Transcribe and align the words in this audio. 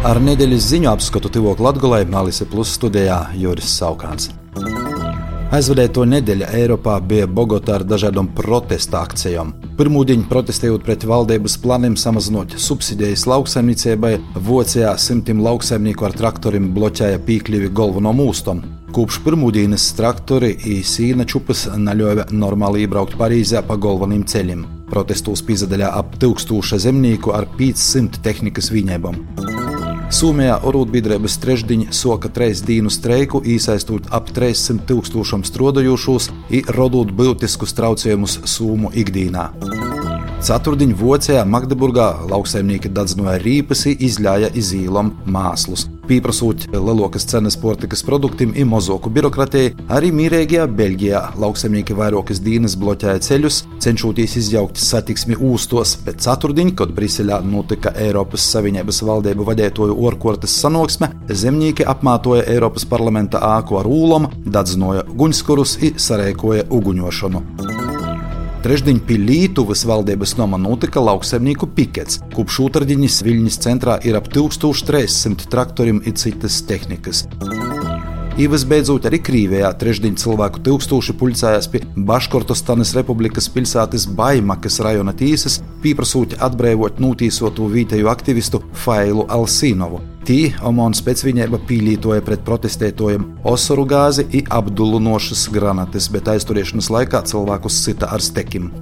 Ar 0.00 0.16
nedēļas 0.16 0.64
ziņu 0.64 0.88
apskatu 0.88 1.28
Tivok 1.28 1.58
Latgulē 1.60 2.06
Malise 2.08 2.46
Plus 2.48 2.70
studijā 2.72 3.18
Juris 3.36 3.68
Saukāns. 3.76 4.30
Aizvadēto 5.52 6.06
nedēļu 6.08 6.46
Eiropā 6.56 6.94
bija 7.04 7.26
Bogotā 7.28 7.74
ar 7.76 7.84
dažādām 7.84 8.30
protesta 8.32 9.02
akcijām. 9.04 9.50
Pirmūdiņu 9.76 10.24
protestējot 10.30 10.86
pret 10.86 11.04
valdības 11.10 11.58
plāniem 11.60 11.98
samazinot 12.00 12.56
subsidijas 12.56 13.26
lauksaimniecībai, 13.28 14.14
Vācijā 14.48 14.94
simtiem 14.96 15.44
lauksaimnieku 15.44 16.08
ar 16.08 16.16
traktoriem 16.16 16.72
bloķēja 16.72 17.20
pīkļuvi 17.28 17.68
galvenom 17.76 18.22
mūstam. 18.22 18.64
Kopš 18.96 19.20
pirmdienas 19.26 19.90
traktori 20.00 20.54
īsīna 20.78 21.28
čupas 21.28 21.66
neļauj 21.76 22.30
normāli 22.32 22.86
iebraukt 22.86 23.20
Parīzē 23.20 23.66
pa 23.68 23.76
galveniem 23.76 24.24
ceļiem. 24.24 24.64
Protestos 24.88 25.44
pīzdaļā 25.44 25.92
ap 26.00 26.16
1000 26.24 26.80
zemnieku 26.88 27.36
ar 27.36 27.52
500 27.60 28.24
tehnikas 28.24 28.72
viņēbām. 28.72 29.49
Somijā 30.10 30.56
arotbiedrības 30.66 31.36
trešdiņa 31.38 31.92
soka 31.94 32.28
treis 32.34 32.64
dienu 32.66 32.90
streiku, 32.90 33.38
iesaistot 33.46 34.08
ap 34.10 34.32
300 34.34 34.82
tūkstošiem 34.88 35.44
strādājošos, 35.46 36.26
radot 36.74 37.12
būtiskus 37.14 37.76
traucējumus 37.78 38.40
Somu 38.50 38.90
ikdienā. 38.90 39.46
Ceturtdienā 40.42 40.98
Vācijā 40.98 41.46
Magdeburgā 41.46 42.10
lauksaimnieki 42.32 42.90
dadzināja 42.90 43.38
rīpas, 43.44 43.86
izļāja 43.86 44.50
izīlam 44.58 45.14
māslus 45.30 45.86
pieprasot 46.10 46.66
lielākas 46.74 47.26
cenas 47.30 47.56
portikas 47.60 48.02
produktiem 48.06 48.52
un 48.58 48.70
mazāku 48.72 49.12
birokratiju, 49.14 49.76
arī 49.94 50.10
mīrīgajā 50.16 50.66
Beļģijā 50.80 51.22
lauksaimnieki 51.40 51.96
vairākas 51.98 52.42
dienas 52.42 52.74
bloķēja 52.80 53.22
ceļus, 53.26 53.60
cenšoties 53.84 54.36
izjaukt 54.42 54.80
satiksmi 54.82 55.38
ūstos, 55.38 55.96
bet 56.06 56.22
ceturtdien, 56.24 56.74
kad 56.76 56.94
Briselē 56.96 57.40
notika 57.46 57.94
Eiropas 58.06 58.46
Savienības 58.50 59.02
valdību 59.06 59.46
vadītāju 59.52 59.98
orkortes 60.10 60.56
sanāksme, 60.64 61.12
zemnieki 61.30 61.86
apmātoja 61.94 62.46
Eiropas 62.50 62.88
parlamenta 62.90 63.42
āku 63.54 63.78
ar 63.80 63.90
ūlam, 63.90 64.30
dadzinoja 64.46 65.06
guņskurus 65.14 65.78
un 65.86 66.02
sarēkoja 66.08 66.66
uguņošanu. 66.74 67.69
Trešdien 68.60 68.98
pie 69.00 69.16
Lietuvas 69.16 69.86
valdības 69.88 70.34
nama 70.36 70.58
notika 70.60 71.00
lauksaimnieku 71.00 71.70
pikets. 71.78 72.18
Kopš 72.34 72.58
otrdienas 72.66 73.22
Viļņas 73.24 73.56
centrā 73.64 73.94
ir 74.04 74.18
ap 74.20 74.28
1300 74.28 75.48
traktoriem 75.48 76.02
un 76.04 76.18
citas 76.20 76.60
tehnikas. 76.68 77.24
Īvas 78.40 78.62
beidzot 78.64 79.04
arī 79.04 79.18
Krīvijā 79.20 79.68
trešdien 79.76 80.14
cilvēku 80.16 80.62
tūkstoši 80.64 81.12
pulcējās 81.20 81.66
pie 81.68 81.82
Baškortostanas 82.08 82.94
Republikas 82.96 83.50
pilsētas 83.52 84.06
Baimakas 84.16 84.78
rajona 84.80 85.12
tiesas, 85.12 85.58
pieprasot 85.82 86.38
atbrīvot 86.46 87.02
notīsotu 87.04 87.68
vietēju 87.74 88.08
aktivistu 88.08 88.62
Failu 88.84 89.26
Alsīnovu. 89.28 90.00
Tī 90.24 90.38
Omons 90.64 91.04
pēc 91.04 91.26
viņiem 91.26 91.58
pīlītoja 91.68 92.24
pret 92.24 92.46
protestētojiem 92.48 93.28
osoru 93.50 93.84
gāzi 93.92 94.24
un 94.30 94.48
apdulinošas 94.60 95.48
granatas, 95.52 96.08
bet 96.08 96.32
aizturēšanas 96.32 96.88
laikā 96.96 97.26
cilvēkus 97.28 97.84
sita 97.84 98.08
ar 98.08 98.24
stekiem. 98.24 98.72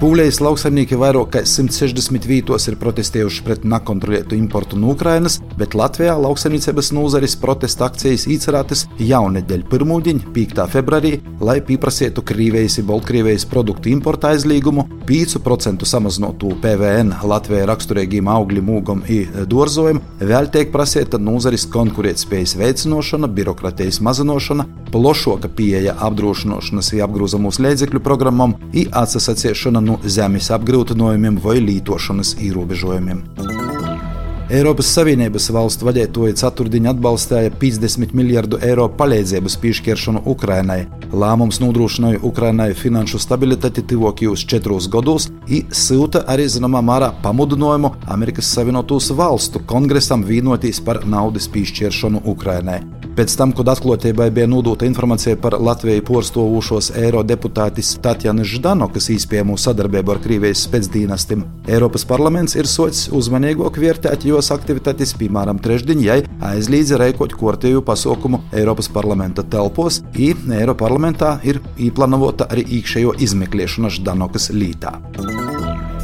Pūlējas 0.00 0.38
lauksaimnieki 0.40 0.96
vairāk 0.96 1.34
kā 1.34 1.40
160 1.44 2.24
vītos 2.24 2.64
ir 2.70 2.78
protestējuši 2.80 3.42
pret 3.44 3.64
nekontrolētu 3.68 4.32
importu 4.32 4.78
no 4.80 4.94
Ukrainas, 4.94 5.34
bet 5.60 5.74
Latvijā 5.76 6.14
lauksaimniecības 6.16 6.88
nozares 6.96 7.34
protesta 7.36 7.84
akcijas 7.90 8.24
īcerētas 8.32 8.86
jaunedēļ 8.96 9.66
pirmūdiņ, 9.68 10.22
5. 10.32 10.62
februārī, 10.72 11.10
lai 11.44 11.58
pieprasītu 11.68 12.24
Krievijas 12.24 12.78
un 12.80 12.86
Baltkrievijas 12.88 13.44
produktu 13.50 13.92
importa 13.92 14.30
aizliegumu, 14.32 14.86
5% 15.04 15.84
samazinotu 15.84 16.54
PVN 16.64 17.18
Latvijai 17.28 17.68
raksturīgiem 17.68 18.32
augļiem, 18.32 18.72
mūgam 18.72 19.04
un 19.04 19.44
dārzojumam, 19.52 20.00
vēl 20.24 20.48
tiek 20.56 20.72
prasīta 20.72 21.20
nozares 21.20 21.68
konkurētspējas 21.76 22.56
veicināšana, 22.56 23.28
birokratijas 23.36 24.00
mazināšana, 24.08 24.64
plašāka 24.96 25.52
pieeja 25.60 25.98
apdrošināšanas 26.08 26.92
un 26.96 27.04
apgrozamos 27.04 27.60
līdzekļu 27.60 28.00
programmam 28.00 28.56
un 28.72 28.88
atsasāciešana 29.04 29.89
no 29.90 29.98
zemes 30.06 30.50
apgrūtinājumiem 30.54 31.40
vai 31.42 31.58
lītošanas 31.64 32.36
ierobežojumiem. 32.46 33.24
Eiropas 34.50 34.88
Savienības 34.96 35.44
valstu 35.54 35.86
vadītāji 35.86 36.34
ceturtdien 36.40 36.88
atbalstīja 36.90 37.52
50 37.60 38.16
miljardu 38.18 38.58
eiro 38.66 38.88
palīdzības 38.98 39.54
piešķiršanu 39.62 40.24
Ukrainai. 40.32 40.80
Lēmums 41.14 41.60
nodrošināja 41.62 42.18
Ukrainai 42.26 42.72
finanšu 42.74 43.22
stabilitāti 43.22 43.86
tuvākajos 43.92 44.42
četros 44.50 44.90
gados, 44.90 45.28
un 45.30 45.70
silta 45.70 46.24
arī 46.34 46.48
zināmā 46.50 46.82
mērā 46.82 47.12
pamudinājumu 47.22 47.94
Amerikas 48.10 48.50
Savienotos 48.56 49.12
valstu 49.14 49.62
kongresam 49.70 50.26
vienoties 50.26 50.82
par 50.82 51.04
naudas 51.06 51.46
piešķiršanu 51.54 52.26
Ukrainai. 52.34 52.80
Pēc 53.20 53.34
tam, 53.36 53.50
kad 53.52 53.68
atklātībai 53.68 54.30
bija 54.32 54.46
nodota 54.48 54.86
informācija 54.88 55.36
par 55.36 55.52
Latviju 55.60 56.00
porstovušos 56.08 56.86
eiro 56.96 57.20
deputātis 57.20 57.90
Tatjana 58.00 58.46
Ždano, 58.48 58.86
kas 58.94 59.10
īspējamo 59.12 59.58
sadarbību 59.60 60.14
ar 60.14 60.20
Krievijas 60.24 60.62
spēcdīnastiem, 60.64 61.42
Eiropas 61.68 62.06
parlaments 62.08 62.54
ir 62.56 62.64
sots 62.64 63.10
uzmanīgāk 63.12 63.76
vērtēt 63.82 64.24
jos 64.24 64.48
aktivitātes, 64.54 65.12
piemēram, 65.20 65.60
trešdienai 65.60 66.22
aizliedza 66.48 66.96
reikot 67.02 67.34
kortēju 67.36 67.82
pasaukumu 67.84 68.40
Eiropas 68.56 68.88
parlamenta 68.88 69.44
telpos, 69.44 70.00
un 70.00 70.54
Eiroparlamentā 70.56 71.34
ir 71.44 71.60
īplānota 71.76 72.46
arī 72.48 72.64
iekšējo 72.78 73.18
izmeklēšana 73.20 73.90
Ždanokas 73.98 74.48
lītā. 74.56 74.94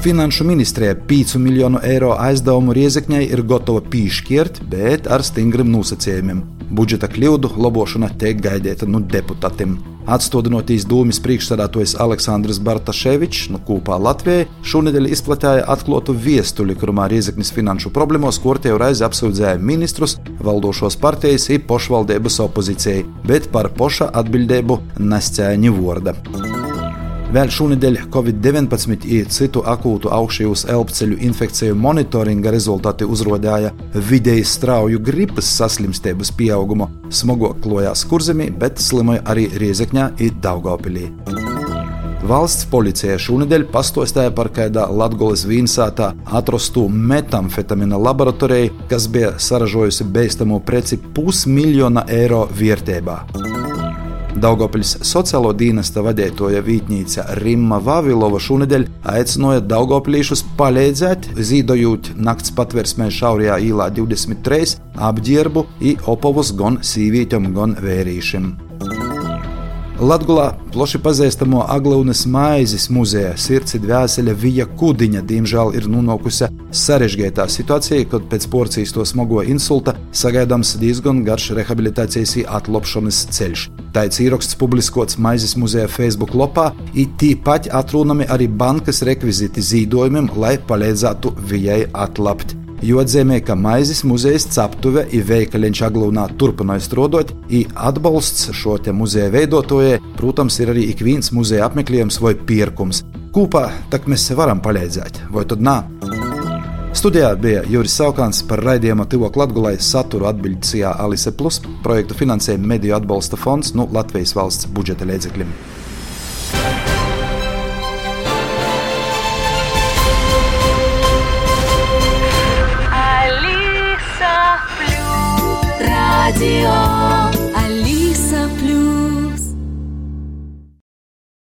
Finanšu 0.05 0.45
ministrija 0.45 0.99
5 1.09 1.39
miljonu 1.41 1.81
eiro 1.81 2.13
aizdevumu 2.13 2.77
Riezekņai 2.77 3.25
ir 3.25 3.43
gatava 3.49 3.81
piešķirt, 3.81 4.61
bet 4.69 5.09
ar 5.09 5.25
stingriem 5.25 5.73
nosacījumiem. 5.73 6.45
Budžeta 6.71 7.09
kļūdu 7.11 7.53
labošana 7.61 8.11
tiek 8.19 8.41
gaidīta 8.43 8.89
no 8.91 9.01
deputātiem. 9.01 9.77
Atstādinotīs 10.07 10.85
dūmis 10.87 11.19
priekšsēdētājs 11.25 11.97
Aleksandrs 12.03 12.61
Bartaševičs 12.63 13.49
no 13.51 13.59
Kūpā 13.67 13.97
Latvijai 13.99 14.45
šonadēļ 14.67 15.09
izplatīja 15.11 15.65
atklātu 15.75 16.15
vēstuli, 16.15 16.77
kurā 16.79 17.09
Riezeknis 17.11 17.51
finanšu 17.55 17.91
problēmos 17.95 18.39
kortēju 18.43 18.79
reizi 18.83 19.03
apsūdzēja 19.07 19.59
ministrus, 19.59 20.19
valdošos 20.47 20.99
partijas 21.03 21.49
un 21.51 21.67
pošvaldības 21.67 22.39
opozīcijai, 22.47 23.03
bet 23.27 23.51
par 23.55 23.73
poša 23.75 24.13
atbildību 24.23 24.79
nescēja 25.03 25.59
ņivorda. 25.67 26.15
Vēl 27.35 27.49
šonadēļ 27.51 27.97
Covid-19 28.15 29.07
un 29.19 29.31
citu 29.35 29.63
akūtu 29.67 30.13
augšējos 30.15 30.63
elpceļu 30.71 31.17
infekciju 31.27 31.75
monitoringa 31.75 32.53
rezultāti 32.55 33.09
uzrādīja 33.09 33.73
vidēji 34.11 34.45
strauju 34.47 35.03
gripas 35.03 35.51
saslimstības 35.59 36.31
pieaugumu. 36.39 36.87
Smogok 37.11 37.59
klojās 37.65 38.07
kurzemī, 38.07 38.53
bet 38.55 38.79
slimoja 38.79 39.25
arī 39.27 39.49
Riezekņā 39.59 40.13
un 40.23 40.39
Daugopilī. 40.43 41.11
Valsts 42.27 42.67
policija 42.71 43.19
šonadēļ 43.23 43.67
pastostāja 43.75 44.31
par 44.35 44.53
kādā 44.55 44.87
Latvijas 44.91 45.45
vīnsātā 45.47 46.13
atrastu 46.39 46.87
metamfetamīna 46.89 47.99
laboratoriju, 48.03 48.87
kas 48.91 49.11
bija 49.11 49.35
saražojusi 49.39 50.07
beigstamo 50.15 50.63
preci 50.67 50.99
pusmiljona 50.99 52.07
eiro 52.23 52.47
vērtībā. 52.55 53.21
Daugopils 54.37 54.91
sociālo 55.07 55.55
dienesta 55.57 56.03
vadītāja 56.05 56.61
Vītnīca 56.67 57.25
Rimma 57.39 57.79
Vavilova 57.81 58.41
šonadēļ 58.43 58.85
aicināja 59.15 59.63
Daugopilīšus 59.65 60.45
palīdzēt, 60.59 61.31
zīdojot 61.41 62.13
nakts 62.21 62.53
patversmē 62.59 63.09
šaurajā 63.17 63.57
īlā 63.71 63.89
23 63.97 64.77
apģērbu 65.09 65.67
i 65.81 65.97
opovus 66.13 66.53
gan 66.59 66.83
sīvītam, 66.85 67.53
gan 67.57 67.79
vērīšiem. 67.81 68.66
Latvijā 69.97 70.51
plaši 70.75 70.99
pazīstamo 71.01 71.63
Aglaunas 71.73 72.27
maizes 72.29 72.91
muzeja 72.93 73.31
sirds 73.41 73.79
dvēsele 73.81 74.35
Vija 74.37 74.67
Kudiņa 74.69 75.23
diemžēl 75.25 75.73
ir 75.79 75.87
nonākusi 75.89 76.51
sarežģītā 76.77 77.47
situācijā, 77.49 78.03
kad 78.11 78.27
pēc 78.29 78.45
porcijas 78.53 78.93
to 78.93 79.07
smago 79.09 79.41
insulta 79.41 79.95
sagaidāms 80.13 80.75
diezgan 80.83 81.23
garš 81.25 81.55
rehabilitācijas 81.57 82.37
atlopšanas 82.59 83.23
ceļš. 83.39 83.65
Tāds 83.97 84.21
ieraksts 84.21 84.61
publiskots 84.61 85.17
maizes 85.17 85.57
muzeja 85.57 85.89
Facebook 85.89 86.37
lapā, 86.37 86.75
it 86.93 87.17
tīpaši 87.17 87.73
atrunami 87.81 88.29
arī 88.29 88.51
bankas 88.53 89.01
rekvizīti 89.01 89.65
zīdojumiem, 89.65 90.29
lai 90.37 90.59
palīdzētu 90.61 91.39
Vijai 91.49 91.87
atlapt. 91.95 92.66
Jo 92.85 93.01
atzīmē, 93.01 93.39
ka 93.41 93.55
maizes 93.57 94.03
muzeja 94.05 94.39
ceptuve 94.43 95.07
ir 95.17 95.25
veikaliņš 95.25 95.81
Aglūnā 95.89 96.27
turpināja 96.37 96.85
strādāt, 96.85 97.33
un 97.33 97.79
atbalsts 97.89 98.51
šo 98.53 98.77
muzeja 98.93 99.31
veidotājai, 99.33 100.01
protams, 100.19 100.61
ir 100.61 100.75
arī 100.75 100.91
ik 100.93 101.01
viens 101.01 101.33
muzeja 101.33 101.71
apmeklējums 101.71 102.21
vai 102.21 102.35
pirkums. 102.35 103.03
Kopā 103.33 103.71
tak 103.91 104.07
mēs 104.09 104.29
varam 104.37 104.61
palīdzēt, 104.61 105.25
vai 105.33 105.45
tad 105.49 105.65
nā? 105.65 105.81
Studijā 106.97 107.35
bija 107.37 107.63
Juris 107.69 107.97
Saukāns 107.99 108.39
par 108.49 108.63
raidījuma 108.65 109.05
Tivok 109.09 109.37
Latgulai 109.37 109.75
saturu 109.81 110.29
atbildīcijā 110.31 110.95
Alise 111.05 111.33
Plus 111.37 111.59
projektu 111.85 112.17
finansējuma 112.17 112.73
mediju 112.77 112.97
atbalsta 112.97 113.37
fonds 113.37 113.75
no 113.77 113.85
Latvijas 113.93 114.33
valsts 114.37 114.69
budžeta 114.73 115.05
līdzekļiem. 115.09 115.53
Radio 126.39 127.16